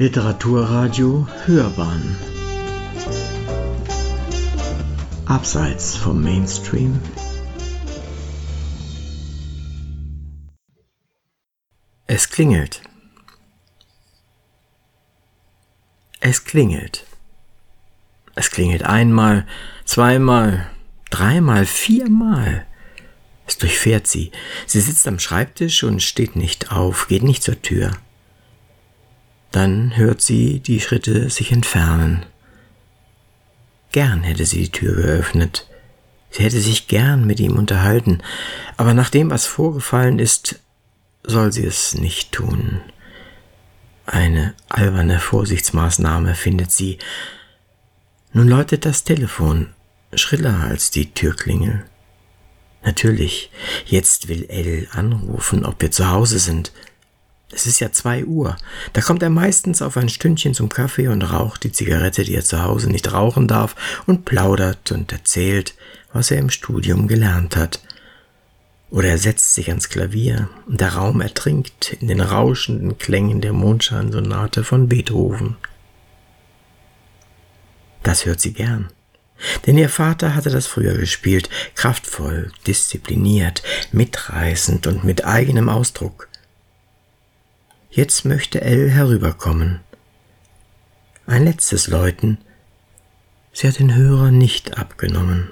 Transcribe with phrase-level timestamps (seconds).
[0.00, 2.16] Literaturradio Hörbahn
[5.26, 7.00] Abseits vom Mainstream
[12.06, 12.80] Es klingelt.
[16.20, 17.04] Es klingelt.
[18.36, 19.48] Es klingelt einmal,
[19.84, 20.70] zweimal,
[21.10, 22.68] dreimal, viermal.
[23.48, 24.30] Es durchfährt sie.
[24.64, 27.98] Sie sitzt am Schreibtisch und steht nicht auf, geht nicht zur Tür.
[29.58, 32.24] Dann hört sie die Schritte sich entfernen.
[33.90, 35.66] Gern hätte sie die Tür geöffnet.
[36.30, 38.22] Sie hätte sich gern mit ihm unterhalten,
[38.76, 40.60] aber nach dem, was vorgefallen ist,
[41.24, 42.82] soll sie es nicht tun.
[44.06, 46.98] Eine alberne Vorsichtsmaßnahme findet sie.
[48.32, 49.74] Nun läutet das Telefon,
[50.14, 51.84] schriller als die Türklingel.
[52.84, 53.50] Natürlich,
[53.86, 56.70] jetzt will Elle anrufen, ob wir zu Hause sind.
[57.50, 58.56] Es ist ja zwei Uhr.
[58.92, 62.44] Da kommt er meistens auf ein Stündchen zum Kaffee und raucht die Zigarette, die er
[62.44, 63.74] zu Hause nicht rauchen darf,
[64.06, 65.74] und plaudert und erzählt,
[66.12, 67.80] was er im Studium gelernt hat.
[68.90, 73.52] Oder er setzt sich ans Klavier und der Raum ertrinkt in den rauschenden Klängen der
[73.52, 75.56] Mondscheinsonate von Beethoven.
[78.02, 78.88] Das hört sie gern.
[79.66, 83.62] Denn ihr Vater hatte das früher gespielt, kraftvoll, diszipliniert,
[83.92, 86.27] mitreißend und mit eigenem Ausdruck.
[87.90, 89.80] Jetzt möchte Elle herüberkommen.
[91.26, 92.36] Ein letztes Läuten.
[93.52, 95.48] Sie hat den Hörer nicht abgenommen.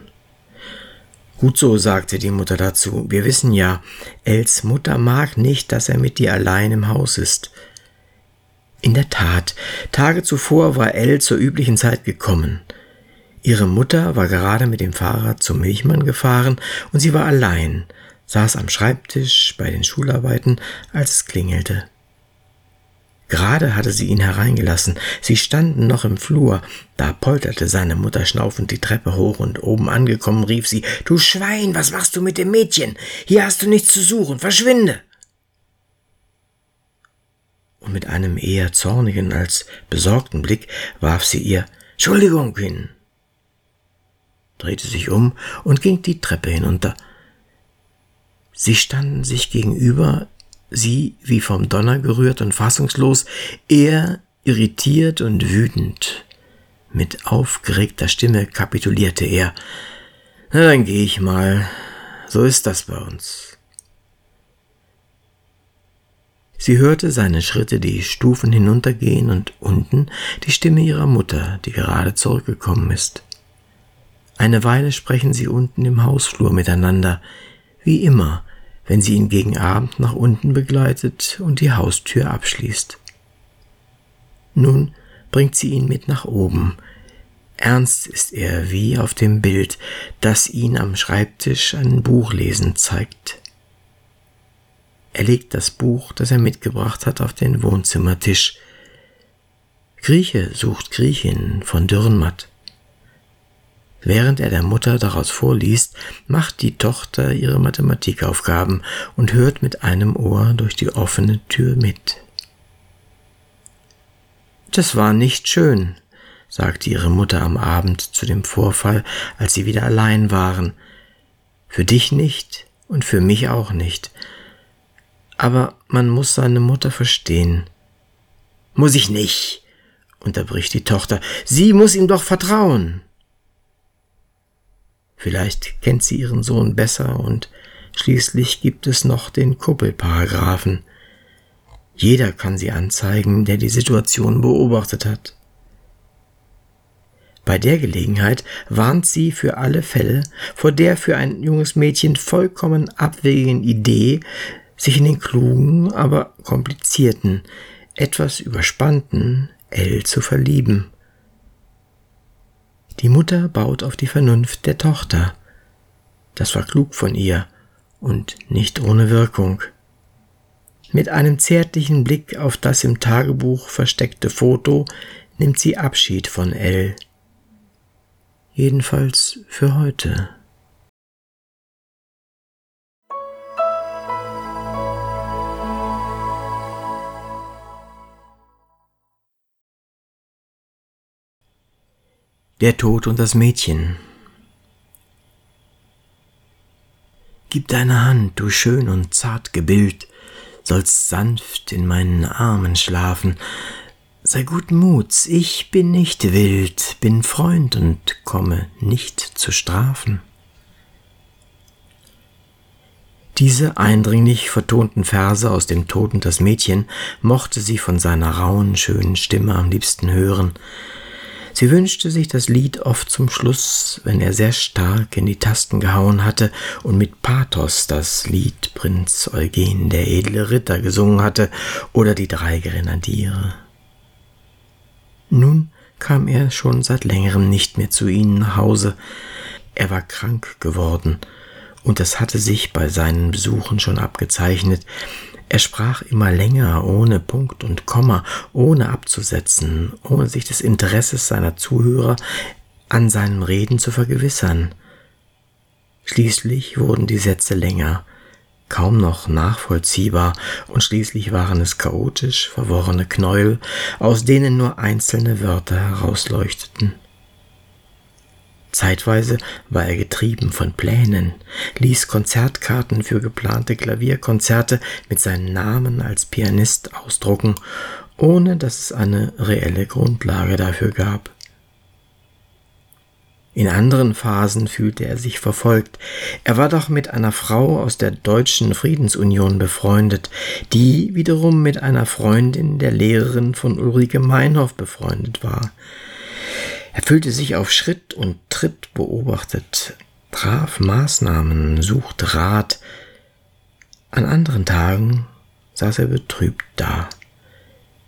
[1.39, 3.06] Gut so, sagte die Mutter dazu.
[3.09, 3.83] Wir wissen ja,
[4.25, 7.53] Els Mutter mag nicht, dass er mit dir allein im Haus ist.
[8.83, 9.55] In der Tat,
[9.91, 12.61] Tage zuvor war Elle zur üblichen Zeit gekommen.
[13.43, 16.61] Ihre Mutter war gerade mit dem Fahrrad zum Milchmann gefahren
[16.93, 17.87] und sie war allein,
[18.27, 20.61] saß am Schreibtisch bei den Schularbeiten,
[20.93, 21.89] als es klingelte.
[23.28, 24.98] Gerade hatte sie ihn hereingelassen.
[25.20, 26.62] Sie standen noch im Flur.
[26.96, 31.75] Da polterte seine Mutter schnaufend die Treppe hoch und oben angekommen rief sie, Du Schwein,
[31.75, 32.97] was machst du mit dem Mädchen?
[33.26, 34.38] Hier hast du nichts zu suchen.
[34.38, 35.00] Verschwinde!
[37.81, 40.69] Und mit einem eher zornigen als besorgten Blick
[41.00, 42.88] warf sie ihr Entschuldigung hin,
[44.59, 45.32] drehte sich um
[45.62, 46.97] und ging die Treppe hinunter.
[48.53, 50.28] Sie standen sich gegenüber
[50.76, 53.25] sie wie vom Donner gerührt und fassungslos,
[53.69, 56.25] er irritiert und wütend.
[56.92, 59.54] Mit aufgeregter Stimme kapitulierte er.
[60.53, 61.69] Na, dann geh ich mal.
[62.28, 63.59] So ist das bei uns.
[66.59, 70.06] Sie hörte seine Schritte die Stufen hinuntergehen und unten
[70.44, 73.22] die Stimme ihrer Mutter, die gerade zurückgekommen ist.
[74.38, 77.20] Eine Weile sprechen sie unten im Hausflur miteinander,
[77.84, 78.44] wie immer,
[78.86, 82.98] wenn sie ihn gegen Abend nach unten begleitet und die Haustür abschließt.
[84.54, 84.94] Nun
[85.30, 86.76] bringt sie ihn mit nach oben.
[87.56, 89.78] Ernst ist er wie auf dem Bild,
[90.20, 93.41] das ihn am Schreibtisch ein Buch lesen zeigt.
[95.12, 98.58] Er legt das Buch, das er mitgebracht hat, auf den Wohnzimmertisch.
[100.03, 102.48] Grieche sucht Griechin von Dürrenmatt.
[104.06, 105.97] Während er der Mutter daraus vorliest,
[106.28, 108.84] macht die Tochter ihre Mathematikaufgaben
[109.17, 112.19] und hört mit einem Ohr durch die offene Tür mit.
[114.71, 115.97] Das war nicht schön,
[116.49, 119.03] sagte ihre Mutter am Abend zu dem Vorfall,
[119.39, 120.75] als sie wieder allein waren.
[121.66, 124.12] Für dich nicht und für mich auch nicht.
[125.37, 127.65] Aber man muss seine Mutter verstehen.
[128.72, 129.65] Muss ich nicht,
[130.21, 131.21] unterbricht die Tochter.
[131.45, 133.03] Sie muss ihm doch vertrauen.
[135.16, 137.50] Vielleicht kennt sie ihren Sohn besser und
[137.97, 140.84] schließlich gibt es noch den Kuppelparagraphen.
[141.94, 145.34] Jeder kann sie anzeigen, der die Situation beobachtet hat.
[147.47, 152.88] Bei der Gelegenheit warnt sie für alle Fälle vor der für ein junges Mädchen vollkommen
[152.91, 154.21] abwegigen Idee,
[154.77, 157.42] sich in den klugen, aber komplizierten,
[157.95, 160.91] etwas überspannten L zu verlieben.
[163.01, 165.34] Die Mutter baut auf die Vernunft der Tochter.
[166.34, 167.47] Das war klug von ihr
[168.01, 169.63] und nicht ohne Wirkung.
[170.93, 174.84] Mit einem zärtlichen Blick auf das im Tagebuch versteckte Foto
[175.39, 176.97] nimmt sie Abschied von Elle.
[178.53, 180.31] Jedenfalls für heute.
[192.62, 193.97] Der Tod und das Mädchen.
[197.50, 200.08] Gib deine Hand, du schön und zart gebild,
[200.62, 203.36] sollst sanft in meinen Armen schlafen,
[204.22, 210.22] Sei guten Muts, ich bin nicht wild, bin Freund und komme nicht zu strafen.
[213.36, 216.86] Diese eindringlich vertonten Verse aus dem Tod und das Mädchen
[217.20, 220.54] mochte sie von seiner rauen, schönen Stimme am liebsten hören.
[221.58, 225.80] Sie wünschte sich das Lied oft zum Schluss, wenn er sehr stark in die Tasten
[225.80, 231.50] gehauen hatte und mit Pathos das Lied Prinz Eugen, der edle Ritter, gesungen hatte
[231.94, 233.54] oder die drei Grenadiere.
[235.30, 238.94] Nun kam er schon seit längerem nicht mehr zu ihnen nach Hause.
[239.74, 241.20] Er war krank geworden
[241.84, 244.84] und das hatte sich bei seinen Besuchen schon abgezeichnet.
[245.48, 251.57] Er sprach immer länger, ohne Punkt und Komma, ohne abzusetzen, ohne sich des Interesses seiner
[251.57, 252.16] Zuhörer
[252.89, 254.75] an seinen Reden zu vergewissern.
[256.04, 258.04] Schließlich wurden die Sätze länger,
[258.69, 260.35] kaum noch nachvollziehbar,
[260.69, 263.59] und schließlich waren es chaotisch verworrene Knäuel,
[263.99, 266.95] aus denen nur einzelne Wörter herausleuchteten.
[268.76, 269.38] Zeitweise
[269.71, 271.33] war er getrieben von Plänen,
[271.78, 277.55] ließ Konzertkarten für geplante Klavierkonzerte mit seinem Namen als Pianist ausdrucken,
[278.19, 281.31] ohne dass es eine reelle Grundlage dafür gab.
[283.55, 285.99] In anderen Phasen fühlte er sich verfolgt.
[286.45, 290.28] Er war doch mit einer Frau aus der Deutschen Friedensunion befreundet,
[290.75, 295.73] die wiederum mit einer Freundin der Lehrerin von Ulrike Meinhoff befreundet war.
[296.97, 299.99] Er fühlte sich auf Schritt und Tritt beobachtet,
[300.31, 302.81] traf Maßnahmen, suchte Rat.
[304.11, 305.26] An anderen Tagen
[305.75, 307.11] saß er betrübt da.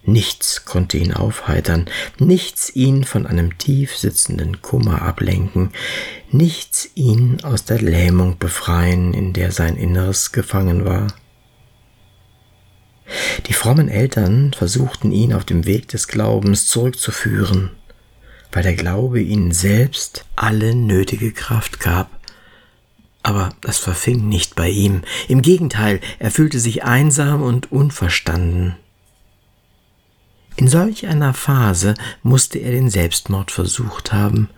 [0.04, 1.84] Nichts konnte ihn aufheitern,
[2.18, 5.70] nichts ihn von einem tief sitzenden Kummer ablenken,
[6.30, 11.08] nichts ihn aus der Lähmung befreien, in der sein Inneres gefangen war.
[13.48, 17.72] Die frommen Eltern versuchten ihn auf dem Weg des Glaubens zurückzuführen
[18.52, 22.10] weil der Glaube ihnen selbst alle nötige Kraft gab.
[23.22, 25.02] Aber das verfing nicht bei ihm.
[25.28, 28.76] Im Gegenteil, er fühlte sich einsam und unverstanden.
[30.56, 34.50] In solch einer Phase musste er den Selbstmord versucht haben.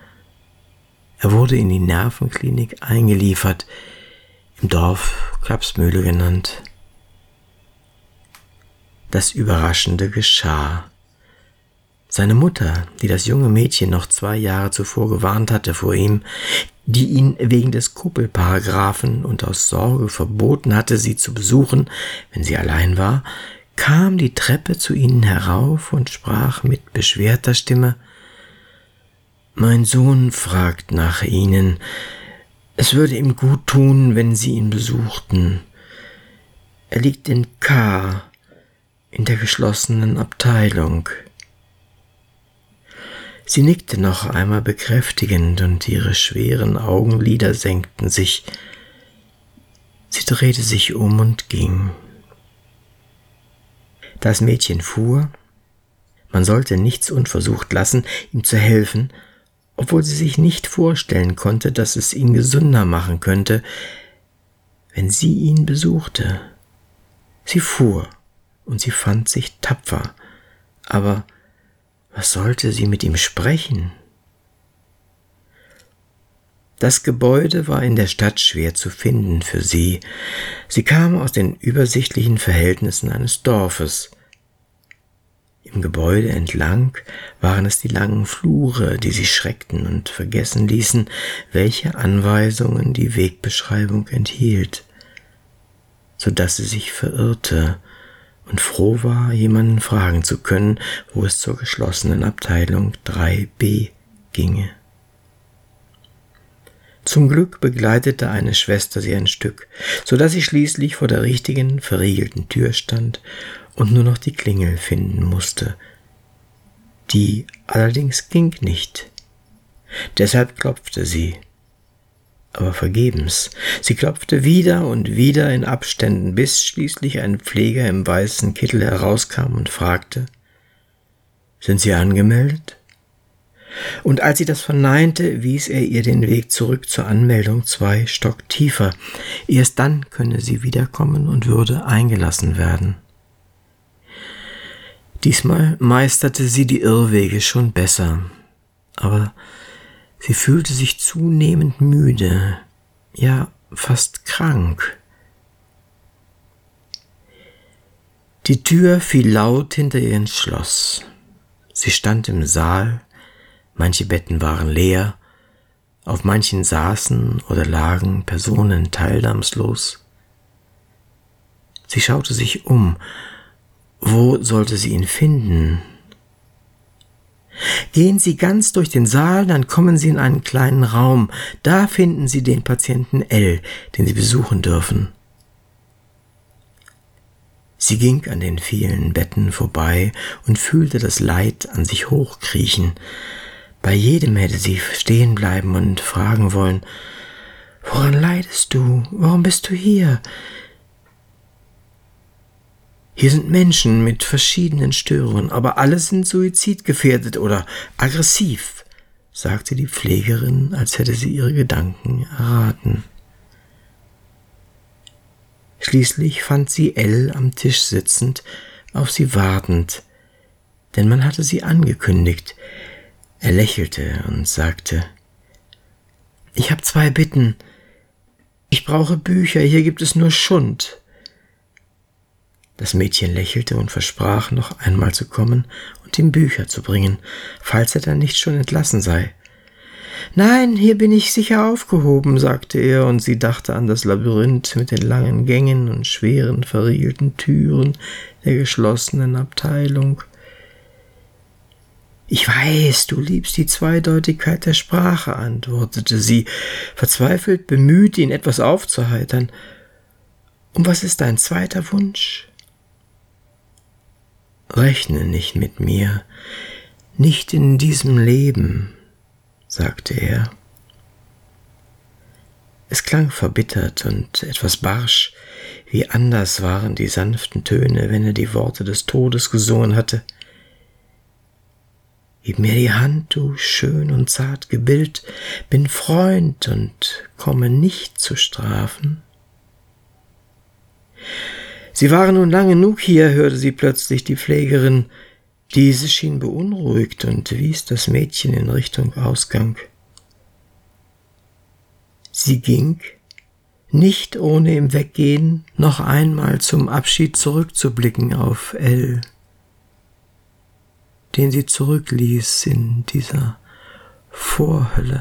[1.19, 3.67] Er wurde in die Nervenklinik eingeliefert,
[4.63, 6.63] im Dorf Klapsmühle genannt.
[9.11, 10.90] Das Überraschende geschah.
[12.11, 16.23] Seine Mutter, die das junge Mädchen noch zwei Jahre zuvor gewarnt hatte vor ihm,
[16.85, 21.89] die ihn wegen des Kuppelparagraphen und aus Sorge verboten hatte, sie zu besuchen,
[22.33, 23.23] wenn sie allein war,
[23.77, 27.95] kam die Treppe zu ihnen herauf und sprach mit beschwerter Stimme
[29.55, 31.79] Mein Sohn fragt nach Ihnen.
[32.77, 35.61] Es würde ihm gut tun, wenn Sie ihn besuchten.
[36.91, 38.23] Er liegt in K
[39.11, 41.09] in der geschlossenen Abteilung.
[43.53, 48.45] Sie nickte noch einmal bekräftigend und ihre schweren Augenlider senkten sich.
[50.09, 51.91] Sie drehte sich um und ging.
[54.21, 55.33] Das Mädchen fuhr.
[56.31, 59.13] Man sollte nichts unversucht lassen, ihm zu helfen,
[59.75, 63.65] obwohl sie sich nicht vorstellen konnte, dass es ihn gesünder machen könnte,
[64.95, 66.41] wenn sie ihn besuchte.
[67.45, 68.09] Sie fuhr
[68.65, 70.15] und sie fand sich tapfer,
[70.87, 71.25] aber
[72.15, 73.93] was sollte sie mit ihm sprechen?
[76.81, 80.01] Das Gebäude war in der Stadt schwer zu finden für sie.
[80.67, 84.11] Sie kam aus den übersichtlichen Verhältnissen eines Dorfes.
[85.63, 86.97] Im Gebäude entlang
[87.43, 91.11] waren es die langen Flure, die sie schreckten und vergessen ließen,
[91.53, 94.85] welche Anweisungen die Wegbeschreibung enthielt,
[96.17, 97.79] so dass sie sich verirrte
[98.51, 100.81] und froh war, jemanden fragen zu können,
[101.15, 103.91] wo es zur geschlossenen Abteilung 3b
[104.33, 104.71] ginge.
[107.05, 109.69] Zum Glück begleitete eine Schwester sie ein Stück,
[110.05, 113.21] so dass sie schließlich vor der richtigen, verriegelten Tür stand
[113.75, 115.77] und nur noch die Klingel finden musste.
[117.11, 119.11] Die allerdings ging nicht.
[120.19, 121.37] Deshalb klopfte sie
[122.53, 123.51] aber vergebens.
[123.81, 129.55] Sie klopfte wieder und wieder in Abständen, bis schließlich ein Pfleger im weißen Kittel herauskam
[129.55, 130.27] und fragte
[131.61, 132.77] Sind Sie angemeldet?
[134.03, 138.49] Und als sie das verneinte, wies er ihr den Weg zurück zur Anmeldung zwei Stock
[138.49, 138.93] tiefer.
[139.47, 142.97] Erst dann könne sie wiederkommen und würde eingelassen werden.
[145.25, 148.21] Diesmal meisterte sie die Irrwege schon besser,
[148.97, 149.35] aber
[150.21, 152.59] Sie fühlte sich zunehmend müde,
[153.15, 154.99] ja fast krank.
[158.47, 161.05] Die Tür fiel laut hinter ihr ins Schloss.
[161.73, 163.01] Sie stand im Saal,
[163.75, 165.17] manche Betten waren leer,
[166.05, 170.05] auf manchen saßen oder lagen Personen teilnahmslos.
[171.87, 172.97] Sie schaute sich um,
[174.01, 175.81] wo sollte sie ihn finden?
[177.93, 181.31] Gehen Sie ganz durch den Saal, dann kommen Sie in einen kleinen Raum.
[181.63, 183.61] Da finden Sie den Patienten L,
[183.97, 185.09] den Sie besuchen dürfen.
[187.77, 190.13] Sie ging an den vielen Betten vorbei
[190.47, 192.93] und fühlte das Leid an sich hochkriechen.
[193.81, 196.83] Bei jedem hätte sie stehen bleiben und fragen wollen,
[197.83, 199.03] Woran leidest du?
[199.11, 200.21] Warum bist du hier?
[203.21, 207.67] Hier sind Menschen mit verschiedenen Störungen, aber alle sind suizidgefährdet oder
[207.99, 208.87] aggressiv,
[209.31, 213.05] sagte die Pflegerin, als hätte sie ihre Gedanken erraten.
[215.81, 218.43] Schließlich fand sie Elle am Tisch sitzend,
[218.95, 220.03] auf sie wartend,
[220.97, 222.57] denn man hatte sie angekündigt.
[223.39, 225.05] Er lächelte und sagte
[226.55, 227.57] Ich habe zwei Bitten.
[228.71, 231.00] Ich brauche Bücher, hier gibt es nur Schund.
[232.81, 235.67] Das Mädchen lächelte und versprach, noch einmal zu kommen
[236.03, 237.19] und ihm Bücher zu bringen,
[237.61, 239.35] falls er dann nicht schon entlassen sei.
[240.35, 244.93] Nein, hier bin ich sicher aufgehoben, sagte er, und sie dachte an das Labyrinth mit
[244.93, 247.99] den langen Gängen und schweren verriegelten Türen
[248.47, 250.23] der geschlossenen Abteilung.
[252.29, 256.47] Ich weiß, du liebst die Zweideutigkeit der Sprache, antwortete sie,
[256.95, 259.53] verzweifelt bemüht, ihn etwas aufzuheitern.
[260.73, 262.50] Und was ist dein zweiter Wunsch?
[264.73, 266.23] Rechne nicht mit mir,
[267.17, 268.95] nicht in diesem Leben,
[269.69, 270.51] sagte er.
[272.89, 275.33] Es klang verbittert und etwas barsch,
[275.91, 280.23] wie anders waren die sanften Töne, wenn er die Worte des Todes gesungen hatte.
[282.43, 285.23] Gib mir die Hand, du schön und zart gebild,
[285.69, 289.23] bin Freund und komme nicht zu strafen.
[292.01, 295.11] Sie waren nun lang genug hier, hörte sie plötzlich die Pflegerin,
[295.75, 299.77] diese schien beunruhigt und wies das Mädchen in Richtung Ausgang.
[302.33, 303.01] Sie ging,
[303.91, 309.21] nicht ohne im Weggehen noch einmal zum Abschied zurückzublicken auf Elle,
[311.37, 313.59] den sie zurückließ in dieser
[314.31, 315.21] Vorhölle.